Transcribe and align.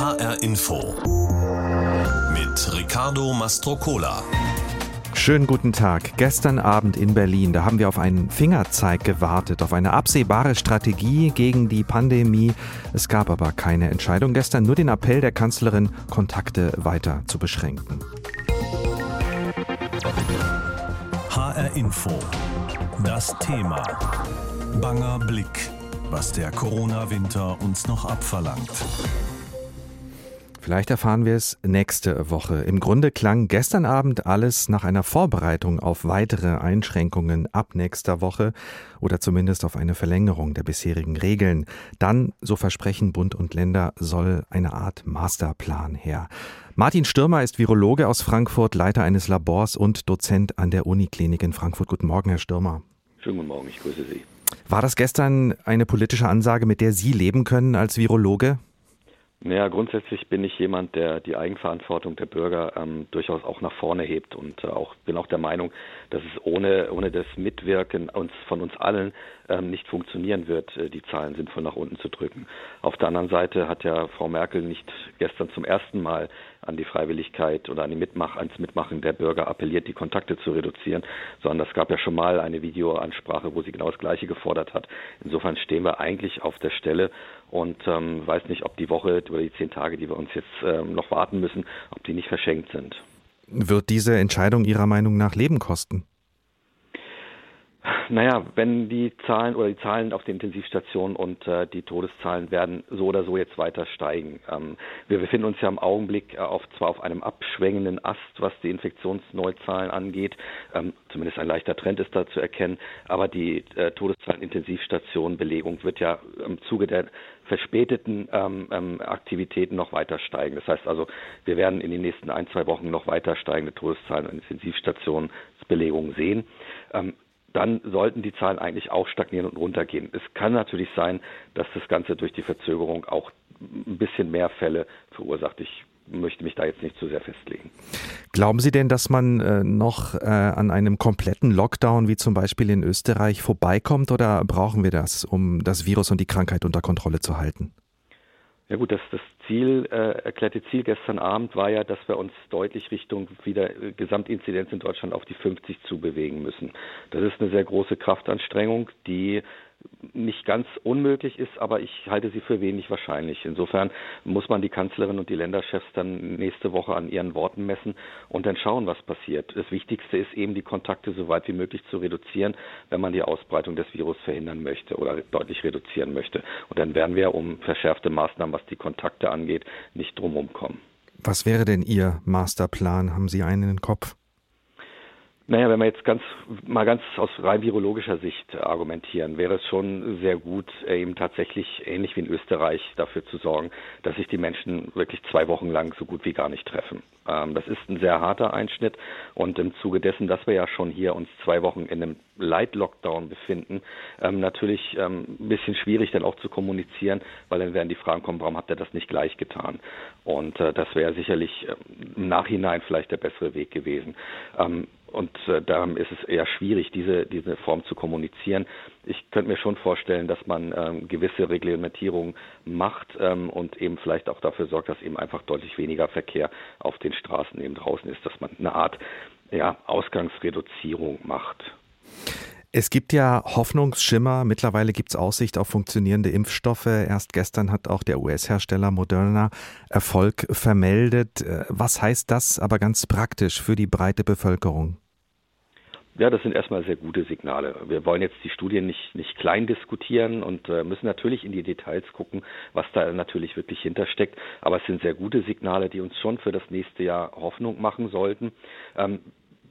HR 0.00 0.42
Info 0.42 0.94
mit 2.32 2.72
Ricardo 2.72 3.34
Mastrocola. 3.34 4.22
Schönen 5.12 5.46
guten 5.46 5.74
Tag. 5.74 6.16
Gestern 6.16 6.58
Abend 6.58 6.96
in 6.96 7.12
Berlin, 7.12 7.52
da 7.52 7.66
haben 7.66 7.78
wir 7.78 7.86
auf 7.86 7.98
einen 7.98 8.30
Fingerzeig 8.30 9.04
gewartet, 9.04 9.60
auf 9.60 9.74
eine 9.74 9.92
absehbare 9.92 10.54
Strategie 10.54 11.32
gegen 11.32 11.68
die 11.68 11.84
Pandemie. 11.84 12.54
Es 12.94 13.08
gab 13.08 13.28
aber 13.28 13.52
keine 13.52 13.90
Entscheidung 13.90 14.32
gestern, 14.32 14.64
nur 14.64 14.74
den 14.74 14.88
Appell 14.88 15.20
der 15.20 15.32
Kanzlerin, 15.32 15.90
Kontakte 16.08 16.72
weiter 16.78 17.20
zu 17.26 17.38
beschränken. 17.38 18.00
HR 21.28 21.76
Info. 21.76 22.18
Das 23.04 23.36
Thema. 23.40 23.82
Banger 24.80 25.18
Blick, 25.18 25.70
was 26.08 26.32
der 26.32 26.50
Corona-Winter 26.52 27.60
uns 27.60 27.86
noch 27.86 28.06
abverlangt. 28.06 28.70
Vielleicht 30.62 30.90
erfahren 30.90 31.24
wir 31.24 31.36
es 31.36 31.58
nächste 31.66 32.28
Woche. 32.30 32.56
Im 32.56 32.80
Grunde 32.80 33.10
klang 33.10 33.48
gestern 33.48 33.86
Abend 33.86 34.26
alles 34.26 34.68
nach 34.68 34.84
einer 34.84 35.02
Vorbereitung 35.02 35.80
auf 35.80 36.04
weitere 36.04 36.58
Einschränkungen 36.58 37.48
ab 37.54 37.74
nächster 37.74 38.20
Woche 38.20 38.52
oder 39.00 39.20
zumindest 39.20 39.64
auf 39.64 39.74
eine 39.74 39.94
Verlängerung 39.94 40.52
der 40.52 40.62
bisherigen 40.62 41.16
Regeln. 41.16 41.64
Dann, 41.98 42.34
so 42.42 42.56
versprechen 42.56 43.12
Bund 43.12 43.34
und 43.34 43.54
Länder, 43.54 43.94
soll 43.98 44.44
eine 44.50 44.74
Art 44.74 45.02
Masterplan 45.06 45.94
her. 45.94 46.28
Martin 46.74 47.06
Stürmer 47.06 47.42
ist 47.42 47.58
Virologe 47.58 48.06
aus 48.06 48.20
Frankfurt, 48.20 48.74
Leiter 48.74 49.02
eines 49.02 49.28
Labors 49.28 49.76
und 49.76 50.10
Dozent 50.10 50.58
an 50.58 50.70
der 50.70 50.86
Uniklinik 50.86 51.42
in 51.42 51.54
Frankfurt. 51.54 51.88
Guten 51.88 52.06
Morgen, 52.06 52.28
Herr 52.28 52.38
Stürmer. 52.38 52.82
Schönen 53.18 53.36
guten 53.38 53.48
Morgen, 53.48 53.68
ich 53.68 53.80
grüße 53.80 54.04
Sie. 54.04 54.22
War 54.68 54.82
das 54.82 54.94
gestern 54.94 55.54
eine 55.64 55.86
politische 55.86 56.28
Ansage, 56.28 56.66
mit 56.66 56.82
der 56.82 56.92
Sie 56.92 57.12
leben 57.12 57.44
können 57.44 57.74
als 57.74 57.96
Virologe? 57.96 58.58
Naja, 59.42 59.68
grundsätzlich 59.68 60.28
bin 60.28 60.44
ich 60.44 60.58
jemand, 60.58 60.94
der 60.94 61.20
die 61.20 61.34
Eigenverantwortung 61.34 62.14
der 62.14 62.26
Bürger 62.26 62.74
ähm, 62.76 63.06
durchaus 63.10 63.42
auch 63.42 63.62
nach 63.62 63.72
vorne 63.72 64.02
hebt 64.02 64.36
und 64.36 64.62
äh, 64.62 64.66
auch 64.66 64.94
bin 65.06 65.16
auch 65.16 65.28
der 65.28 65.38
Meinung, 65.38 65.72
dass 66.10 66.20
es 66.22 66.44
ohne 66.44 66.92
ohne 66.92 67.10
das 67.10 67.24
Mitwirken 67.36 68.10
uns 68.10 68.32
von 68.48 68.60
uns 68.60 68.76
allen 68.76 69.14
ähm, 69.48 69.70
nicht 69.70 69.88
funktionieren 69.88 70.46
wird, 70.46 70.76
äh, 70.76 70.90
die 70.90 71.00
Zahlen 71.04 71.36
sinnvoll 71.36 71.62
nach 71.62 71.74
unten 71.74 71.96
zu 71.96 72.10
drücken. 72.10 72.46
Auf 72.82 72.98
der 72.98 73.08
anderen 73.08 73.30
Seite 73.30 73.66
hat 73.66 73.82
ja 73.82 74.08
Frau 74.08 74.28
Merkel 74.28 74.60
nicht 74.60 74.84
gestern 75.18 75.48
zum 75.50 75.64
ersten 75.64 76.02
Mal 76.02 76.28
an 76.60 76.76
die 76.76 76.84
Freiwilligkeit 76.84 77.70
oder 77.70 77.84
an 77.84 77.90
die 77.90 77.96
Mitmach, 77.96 78.36
ans 78.36 78.58
Mitmachen 78.58 79.00
der 79.00 79.14
Bürger 79.14 79.48
appelliert, 79.48 79.88
die 79.88 79.94
Kontakte 79.94 80.36
zu 80.38 80.52
reduzieren, 80.52 81.02
sondern 81.42 81.66
es 81.66 81.72
gab 81.74 81.90
ja 81.90 81.96
schon 81.96 82.14
mal 82.14 82.40
eine 82.40 82.60
Videoansprache, 82.60 83.54
wo 83.54 83.62
sie 83.62 83.72
genau 83.72 83.90
das 83.90 83.98
Gleiche 83.98 84.26
gefordert 84.26 84.74
hat. 84.74 84.86
Insofern 85.24 85.56
stehen 85.56 85.82
wir 85.82 85.98
eigentlich 85.98 86.42
auf 86.42 86.58
der 86.58 86.70
Stelle 86.70 87.10
und 87.50 87.76
ähm, 87.86 88.26
weiß 88.26 88.44
nicht, 88.48 88.64
ob 88.64 88.76
die 88.76 88.88
Woche 88.88 89.22
oder 89.28 89.40
die 89.40 89.52
zehn 89.54 89.70
Tage, 89.70 89.96
die 89.96 90.08
wir 90.08 90.16
uns 90.16 90.30
jetzt 90.34 90.48
ähm, 90.64 90.94
noch 90.94 91.10
warten 91.10 91.40
müssen, 91.40 91.64
ob 91.90 92.02
die 92.04 92.14
nicht 92.14 92.28
verschenkt 92.28 92.70
sind. 92.72 92.94
Wird 93.46 93.88
diese 93.88 94.16
Entscheidung 94.16 94.64
Ihrer 94.64 94.86
Meinung 94.86 95.16
nach 95.16 95.34
Leben 95.34 95.58
kosten? 95.58 96.04
Naja, 98.10 98.44
wenn 98.56 98.88
die 98.88 99.12
Zahlen 99.24 99.54
oder 99.54 99.68
die 99.68 99.76
Zahlen 99.76 100.12
auf 100.12 100.24
den 100.24 100.34
Intensivstationen 100.34 101.14
und 101.14 101.46
äh, 101.46 101.68
die 101.68 101.82
Todeszahlen 101.82 102.50
werden 102.50 102.82
so 102.90 103.06
oder 103.06 103.22
so 103.22 103.36
jetzt 103.36 103.56
weiter 103.56 103.86
steigen. 103.86 104.40
Ähm, 104.50 104.76
wir 105.06 105.18
befinden 105.20 105.46
uns 105.46 105.60
ja 105.60 105.68
im 105.68 105.78
Augenblick 105.78 106.34
äh, 106.34 106.38
auf, 106.38 106.62
zwar 106.76 106.88
auf 106.88 107.00
einem 107.04 107.22
abschwängenden 107.22 108.04
Ast, 108.04 108.18
was 108.38 108.52
die 108.64 108.70
Infektionsneuzahlen 108.70 109.92
angeht, 109.92 110.36
ähm, 110.74 110.92
zumindest 111.12 111.38
ein 111.38 111.46
leichter 111.46 111.76
Trend 111.76 112.00
ist 112.00 112.12
da 112.14 112.26
zu 112.26 112.40
erkennen, 112.40 112.78
aber 113.06 113.28
die 113.28 113.64
äh, 113.76 113.92
Todeszahlen 113.92 114.42
Intensivstationen 114.42 115.38
Belegung 115.38 115.78
wird 115.84 116.00
ja 116.00 116.18
im 116.44 116.60
Zuge 116.62 116.88
der 116.88 117.04
verspäteten 117.44 118.28
ähm, 118.32 118.66
ähm, 118.72 119.00
Aktivitäten 119.02 119.76
noch 119.76 119.92
weiter 119.92 120.18
steigen. 120.18 120.56
Das 120.56 120.66
heißt 120.66 120.88
also, 120.88 121.06
wir 121.44 121.56
werden 121.56 121.80
in 121.80 121.92
den 121.92 122.02
nächsten 122.02 122.28
ein, 122.30 122.48
zwei 122.48 122.66
Wochen 122.66 122.90
noch 122.90 123.06
weiter 123.06 123.36
steigende 123.36 123.72
Todeszahlen 123.72 124.26
und 124.26 124.34
Intensivstationsbelegungen 124.42 126.14
sehen. 126.14 126.44
Ähm, 126.92 127.14
dann 127.52 127.80
sollten 127.84 128.22
die 128.22 128.32
Zahlen 128.34 128.58
eigentlich 128.58 128.90
auch 128.90 129.08
stagnieren 129.08 129.46
und 129.46 129.56
runtergehen. 129.56 130.08
Es 130.12 130.22
kann 130.34 130.52
natürlich 130.52 130.88
sein, 130.94 131.20
dass 131.54 131.66
das 131.74 131.86
Ganze 131.88 132.16
durch 132.16 132.32
die 132.32 132.42
Verzögerung 132.42 133.04
auch 133.04 133.30
ein 133.60 133.98
bisschen 133.98 134.30
mehr 134.30 134.48
Fälle 134.48 134.86
verursacht. 135.12 135.60
Ich 135.60 135.84
möchte 136.06 136.44
mich 136.44 136.54
da 136.54 136.64
jetzt 136.64 136.82
nicht 136.82 136.96
zu 136.98 137.08
sehr 137.08 137.20
festlegen. 137.20 137.70
Glauben 138.32 138.58
Sie 138.58 138.70
denn, 138.70 138.88
dass 138.88 139.10
man 139.10 139.40
äh, 139.40 139.64
noch 139.64 140.14
äh, 140.14 140.26
an 140.26 140.70
einem 140.70 140.98
kompletten 140.98 141.50
Lockdown 141.50 142.08
wie 142.08 142.16
zum 142.16 142.34
Beispiel 142.34 142.70
in 142.70 142.82
Österreich 142.82 143.42
vorbeikommt 143.42 144.10
oder 144.10 144.42
brauchen 144.44 144.82
wir 144.82 144.90
das, 144.90 145.24
um 145.24 145.62
das 145.62 145.86
Virus 145.86 146.10
und 146.10 146.20
die 146.20 146.26
Krankheit 146.26 146.64
unter 146.64 146.80
Kontrolle 146.80 147.20
zu 147.20 147.36
halten? 147.36 147.72
Ja 148.70 148.76
gut, 148.76 148.92
das, 148.92 149.00
das 149.10 149.20
Ziel, 149.48 149.88
äh, 149.90 150.22
erklärte 150.22 150.62
Ziel 150.70 150.84
gestern 150.84 151.18
Abend 151.18 151.56
war 151.56 151.70
ja, 151.70 151.82
dass 151.82 151.98
wir 152.06 152.16
uns 152.16 152.32
deutlich 152.50 152.92
Richtung 152.92 153.26
wieder 153.42 153.68
äh, 153.68 153.90
Gesamtinzidenz 153.90 154.70
in 154.70 154.78
Deutschland 154.78 155.12
auf 155.12 155.24
die 155.24 155.34
50 155.34 155.82
zu 155.88 155.98
bewegen 155.98 156.40
müssen. 156.44 156.72
Das 157.10 157.20
ist 157.20 157.40
eine 157.40 157.50
sehr 157.50 157.64
große 157.64 157.96
Kraftanstrengung, 157.96 158.88
die 159.08 159.42
nicht 160.12 160.44
ganz 160.44 160.66
unmöglich 160.82 161.38
ist, 161.38 161.56
aber 161.58 161.80
ich 161.80 161.90
halte 162.06 162.30
sie 162.30 162.40
für 162.40 162.60
wenig 162.60 162.90
wahrscheinlich. 162.90 163.44
Insofern 163.44 163.90
muss 164.24 164.48
man 164.48 164.62
die 164.62 164.68
Kanzlerin 164.68 165.18
und 165.18 165.28
die 165.28 165.34
Länderchefs 165.34 165.86
dann 165.94 166.36
nächste 166.36 166.72
Woche 166.72 166.94
an 166.94 167.08
ihren 167.08 167.34
Worten 167.34 167.66
messen 167.66 167.94
und 168.28 168.46
dann 168.46 168.56
schauen, 168.56 168.86
was 168.86 169.00
passiert. 169.02 169.52
Das 169.54 169.70
Wichtigste 169.70 170.18
ist 170.18 170.32
eben, 170.34 170.54
die 170.54 170.62
Kontakte 170.62 171.12
so 171.12 171.28
weit 171.28 171.46
wie 171.48 171.52
möglich 171.52 171.82
zu 171.90 171.98
reduzieren, 171.98 172.56
wenn 172.90 173.00
man 173.00 173.12
die 173.12 173.22
Ausbreitung 173.22 173.76
des 173.76 173.86
Virus 173.92 174.16
verhindern 174.24 174.62
möchte 174.62 174.96
oder 174.96 175.20
deutlich 175.30 175.62
reduzieren 175.64 176.12
möchte. 176.12 176.42
Und 176.68 176.78
dann 176.78 176.94
werden 176.94 177.16
wir 177.16 177.34
um 177.34 177.58
verschärfte 177.60 178.10
Maßnahmen, 178.10 178.52
was 178.52 178.64
die 178.66 178.76
Kontakte 178.76 179.30
angeht, 179.30 179.64
nicht 179.94 180.18
drumherum 180.18 180.52
kommen. 180.52 180.80
Was 181.22 181.44
wäre 181.44 181.64
denn 181.64 181.82
Ihr 181.82 182.20
Masterplan? 182.24 183.14
Haben 183.14 183.28
Sie 183.28 183.42
einen 183.42 183.70
im 183.70 183.80
Kopf? 183.80 184.16
Naja, 185.50 185.68
wenn 185.68 185.80
wir 185.80 185.86
jetzt 185.86 186.04
ganz 186.04 186.22
mal 186.64 186.84
ganz 186.84 187.02
aus 187.16 187.28
rein 187.40 187.60
virologischer 187.60 188.18
Sicht 188.18 188.54
argumentieren, 188.54 189.36
wäre 189.36 189.54
es 189.54 189.66
schon 189.66 190.20
sehr 190.20 190.36
gut, 190.36 190.70
äh, 190.86 191.02
eben 191.02 191.16
tatsächlich 191.16 191.66
ähnlich 191.86 192.14
wie 192.14 192.20
in 192.20 192.28
Österreich 192.28 192.80
dafür 192.94 193.24
zu 193.24 193.36
sorgen, 193.38 193.72
dass 194.04 194.14
sich 194.14 194.28
die 194.28 194.38
Menschen 194.38 194.92
wirklich 194.94 195.20
zwei 195.32 195.48
Wochen 195.48 195.68
lang 195.68 195.92
so 195.98 196.04
gut 196.04 196.24
wie 196.24 196.34
gar 196.34 196.48
nicht 196.48 196.68
treffen. 196.68 197.02
Ähm, 197.26 197.54
das 197.54 197.66
ist 197.66 197.80
ein 197.88 197.98
sehr 197.98 198.20
harter 198.20 198.54
Einschnitt 198.54 198.96
und 199.34 199.58
im 199.58 199.74
Zuge 199.82 199.98
dessen, 199.98 200.28
dass 200.28 200.46
wir 200.46 200.54
ja 200.54 200.68
schon 200.68 200.90
hier 200.90 201.16
uns 201.16 201.28
zwei 201.42 201.62
Wochen 201.62 201.86
in 201.86 202.00
einem 202.00 202.16
Light 202.36 202.76
Lockdown 202.76 203.28
befinden, 203.28 203.82
ähm, 204.22 204.38
natürlich 204.38 204.96
ähm, 204.98 205.36
ein 205.40 205.48
bisschen 205.48 205.74
schwierig 205.74 206.12
dann 206.12 206.22
auch 206.22 206.36
zu 206.36 206.48
kommunizieren, 206.48 207.22
weil 207.48 207.58
dann 207.58 207.74
werden 207.74 207.88
die 207.88 207.96
Fragen 207.96 208.22
kommen, 208.22 208.38
warum 208.40 208.56
habt 208.56 208.70
ihr 208.70 208.76
das 208.76 208.92
nicht 208.94 209.08
gleich 209.08 209.36
getan? 209.36 209.80
Und 210.24 210.58
äh, 210.60 210.72
das 210.72 210.94
wäre 210.94 211.12
sicherlich 211.14 211.66
im 212.16 212.28
Nachhinein 212.28 212.82
vielleicht 212.86 213.10
der 213.10 213.16
bessere 213.16 213.52
Weg 213.54 213.72
gewesen. 213.72 214.14
Und 215.12 215.30
äh, 215.48 215.60
darum 215.62 215.96
ist 215.96 216.10
es 216.12 216.28
eher 216.28 216.46
schwierig, 216.46 216.90
diese, 216.92 217.26
diese 217.26 217.56
Form 217.58 217.84
zu 217.84 217.94
kommunizieren. 217.94 218.66
Ich 219.04 219.30
könnte 219.30 219.50
mir 219.50 219.56
schon 219.56 219.76
vorstellen, 219.76 220.28
dass 220.28 220.46
man 220.46 220.72
ähm, 220.76 221.08
gewisse 221.08 221.48
Reglementierungen 221.48 222.34
macht 222.64 223.08
ähm, 223.18 223.50
und 223.50 223.76
eben 223.80 223.98
vielleicht 223.98 224.28
auch 224.28 224.40
dafür 224.40 224.66
sorgt, 224.66 224.88
dass 224.88 225.00
eben 225.02 225.16
einfach 225.16 225.42
deutlich 225.42 225.76
weniger 225.78 226.08
Verkehr 226.08 226.50
auf 226.78 226.96
den 226.98 227.12
Straßen 227.12 227.60
eben 227.60 227.74
draußen 227.74 228.08
ist, 228.10 228.24
dass 228.24 228.40
man 228.40 228.50
eine 228.58 228.74
Art 228.74 228.98
ja, 229.50 229.76
Ausgangsreduzierung 229.86 231.18
macht. 231.24 231.62
Es 232.72 232.88
gibt 232.88 233.12
ja 233.12 233.42
Hoffnungsschimmer. 233.44 234.44
Mittlerweile 234.44 234.92
gibt 234.92 235.08
es 235.08 235.16
Aussicht 235.16 235.58
auf 235.58 235.66
funktionierende 235.66 236.30
Impfstoffe. 236.30 236.86
Erst 236.86 237.32
gestern 237.32 237.72
hat 237.72 237.88
auch 237.88 238.04
der 238.04 238.20
US-Hersteller 238.20 238.92
Moderna 238.92 239.50
Erfolg 239.88 240.46
vermeldet. 240.50 241.42
Äh, 241.42 241.64
was 241.68 242.00
heißt 242.00 242.30
das 242.30 242.60
aber 242.60 242.78
ganz 242.78 243.08
praktisch 243.08 243.60
für 243.60 243.74
die 243.74 243.88
breite 243.88 244.22
Bevölkerung? 244.22 244.98
Ja, 246.16 246.30
das 246.30 246.42
sind 246.42 246.54
erstmal 246.54 246.84
sehr 246.84 246.96
gute 246.96 247.24
Signale. 247.24 247.74
Wir 247.88 248.04
wollen 248.04 248.22
jetzt 248.22 248.36
die 248.44 248.50
Studien 248.50 248.86
nicht, 248.86 249.14
nicht 249.14 249.36
klein 249.36 249.66
diskutieren 249.66 250.44
und 250.44 250.68
äh, 250.68 250.84
müssen 250.84 251.06
natürlich 251.06 251.44
in 251.44 251.50
die 251.50 251.62
Details 251.64 252.04
gucken, 252.12 252.42
was 252.72 252.86
da 252.92 253.12
natürlich 253.12 253.56
wirklich 253.56 253.80
hintersteckt. 253.80 254.38
Aber 254.60 254.76
es 254.76 254.86
sind 254.86 255.02
sehr 255.02 255.14
gute 255.14 255.42
Signale, 255.42 255.88
die 255.88 256.00
uns 256.00 256.16
schon 256.18 256.38
für 256.38 256.52
das 256.52 256.62
nächste 256.68 257.02
Jahr 257.02 257.32
Hoffnung 257.32 257.80
machen 257.80 258.10
sollten. 258.10 258.52
Ähm, 258.96 259.20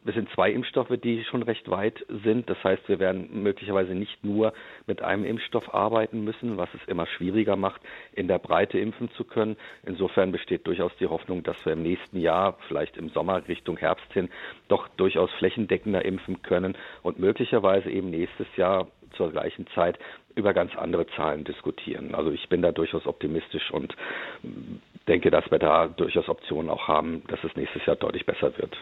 es 0.06 0.16
sind 0.16 0.30
zwei 0.32 0.52
Impfstoffe, 0.52 0.96
die 1.04 1.24
schon 1.26 1.44
recht 1.44 1.70
weit 1.70 2.06
sind. 2.24 2.50
Das 2.50 2.64
heißt, 2.64 2.88
wir 2.88 3.00
werden 3.00 3.44
möglicherweise 3.44 3.94
nicht 3.94 4.24
nur 4.24 4.54
mit 4.88 5.02
einem 5.02 5.26
Impfstoff 5.26 5.74
arbeiten 5.74 6.24
müssen, 6.24 6.58
was 6.58 6.70
es 6.74 6.88
immer 6.88 7.06
schwieriger 7.06 7.56
macht, 7.56 7.82
in 8.14 8.28
der 8.28 8.40
Breite 8.40 8.80
impfen 8.80 9.12
zu 9.12 9.24
können. 9.24 9.58
Insofern 9.86 10.32
besteht 10.32 10.68
durchaus 10.68 10.92
die 11.00 11.08
Hoffnung, 11.08 11.44
dass 11.44 11.64
wir 11.66 11.74
im 11.74 11.84
nächsten 11.84 12.20
Jahr, 12.20 12.58
vielleicht 12.68 12.98
im 12.98 13.10
Sommer 13.10 13.48
Richtung 13.48 13.78
Herbst 13.78 14.12
hin, 14.14 14.30
doch 14.68 14.88
durchaus 14.90 15.32
flächendeckender 15.34 16.04
impfen 16.06 16.42
können 16.42 16.78
und 17.04 17.20
möglicherweise 17.20 17.90
eben 17.90 18.10
nächstes 18.10 18.48
Jahr 18.56 18.88
zur 19.18 19.32
gleichen 19.32 19.68
Zeit 19.76 19.98
über 20.36 20.54
ganz 20.54 20.76
andere 20.76 21.08
Zahlen 21.16 21.44
diskutieren. 21.44 22.16
Also 22.16 22.32
ich 22.32 22.48
bin 22.50 22.62
da 22.62 22.72
durchaus 22.72 23.06
optimistisch 23.06 23.72
und 23.72 23.96
denke, 25.08 25.32
dass 25.32 25.50
wir 25.52 25.60
da 25.60 25.88
durchaus 25.88 26.30
Optionen 26.30 26.70
auch 26.70 26.88
haben, 26.88 27.24
dass 27.28 27.44
es 27.44 27.56
nächstes 27.56 27.86
Jahr 27.86 27.96
deutlich 27.96 28.26
besser 28.26 28.58
wird. 28.58 28.78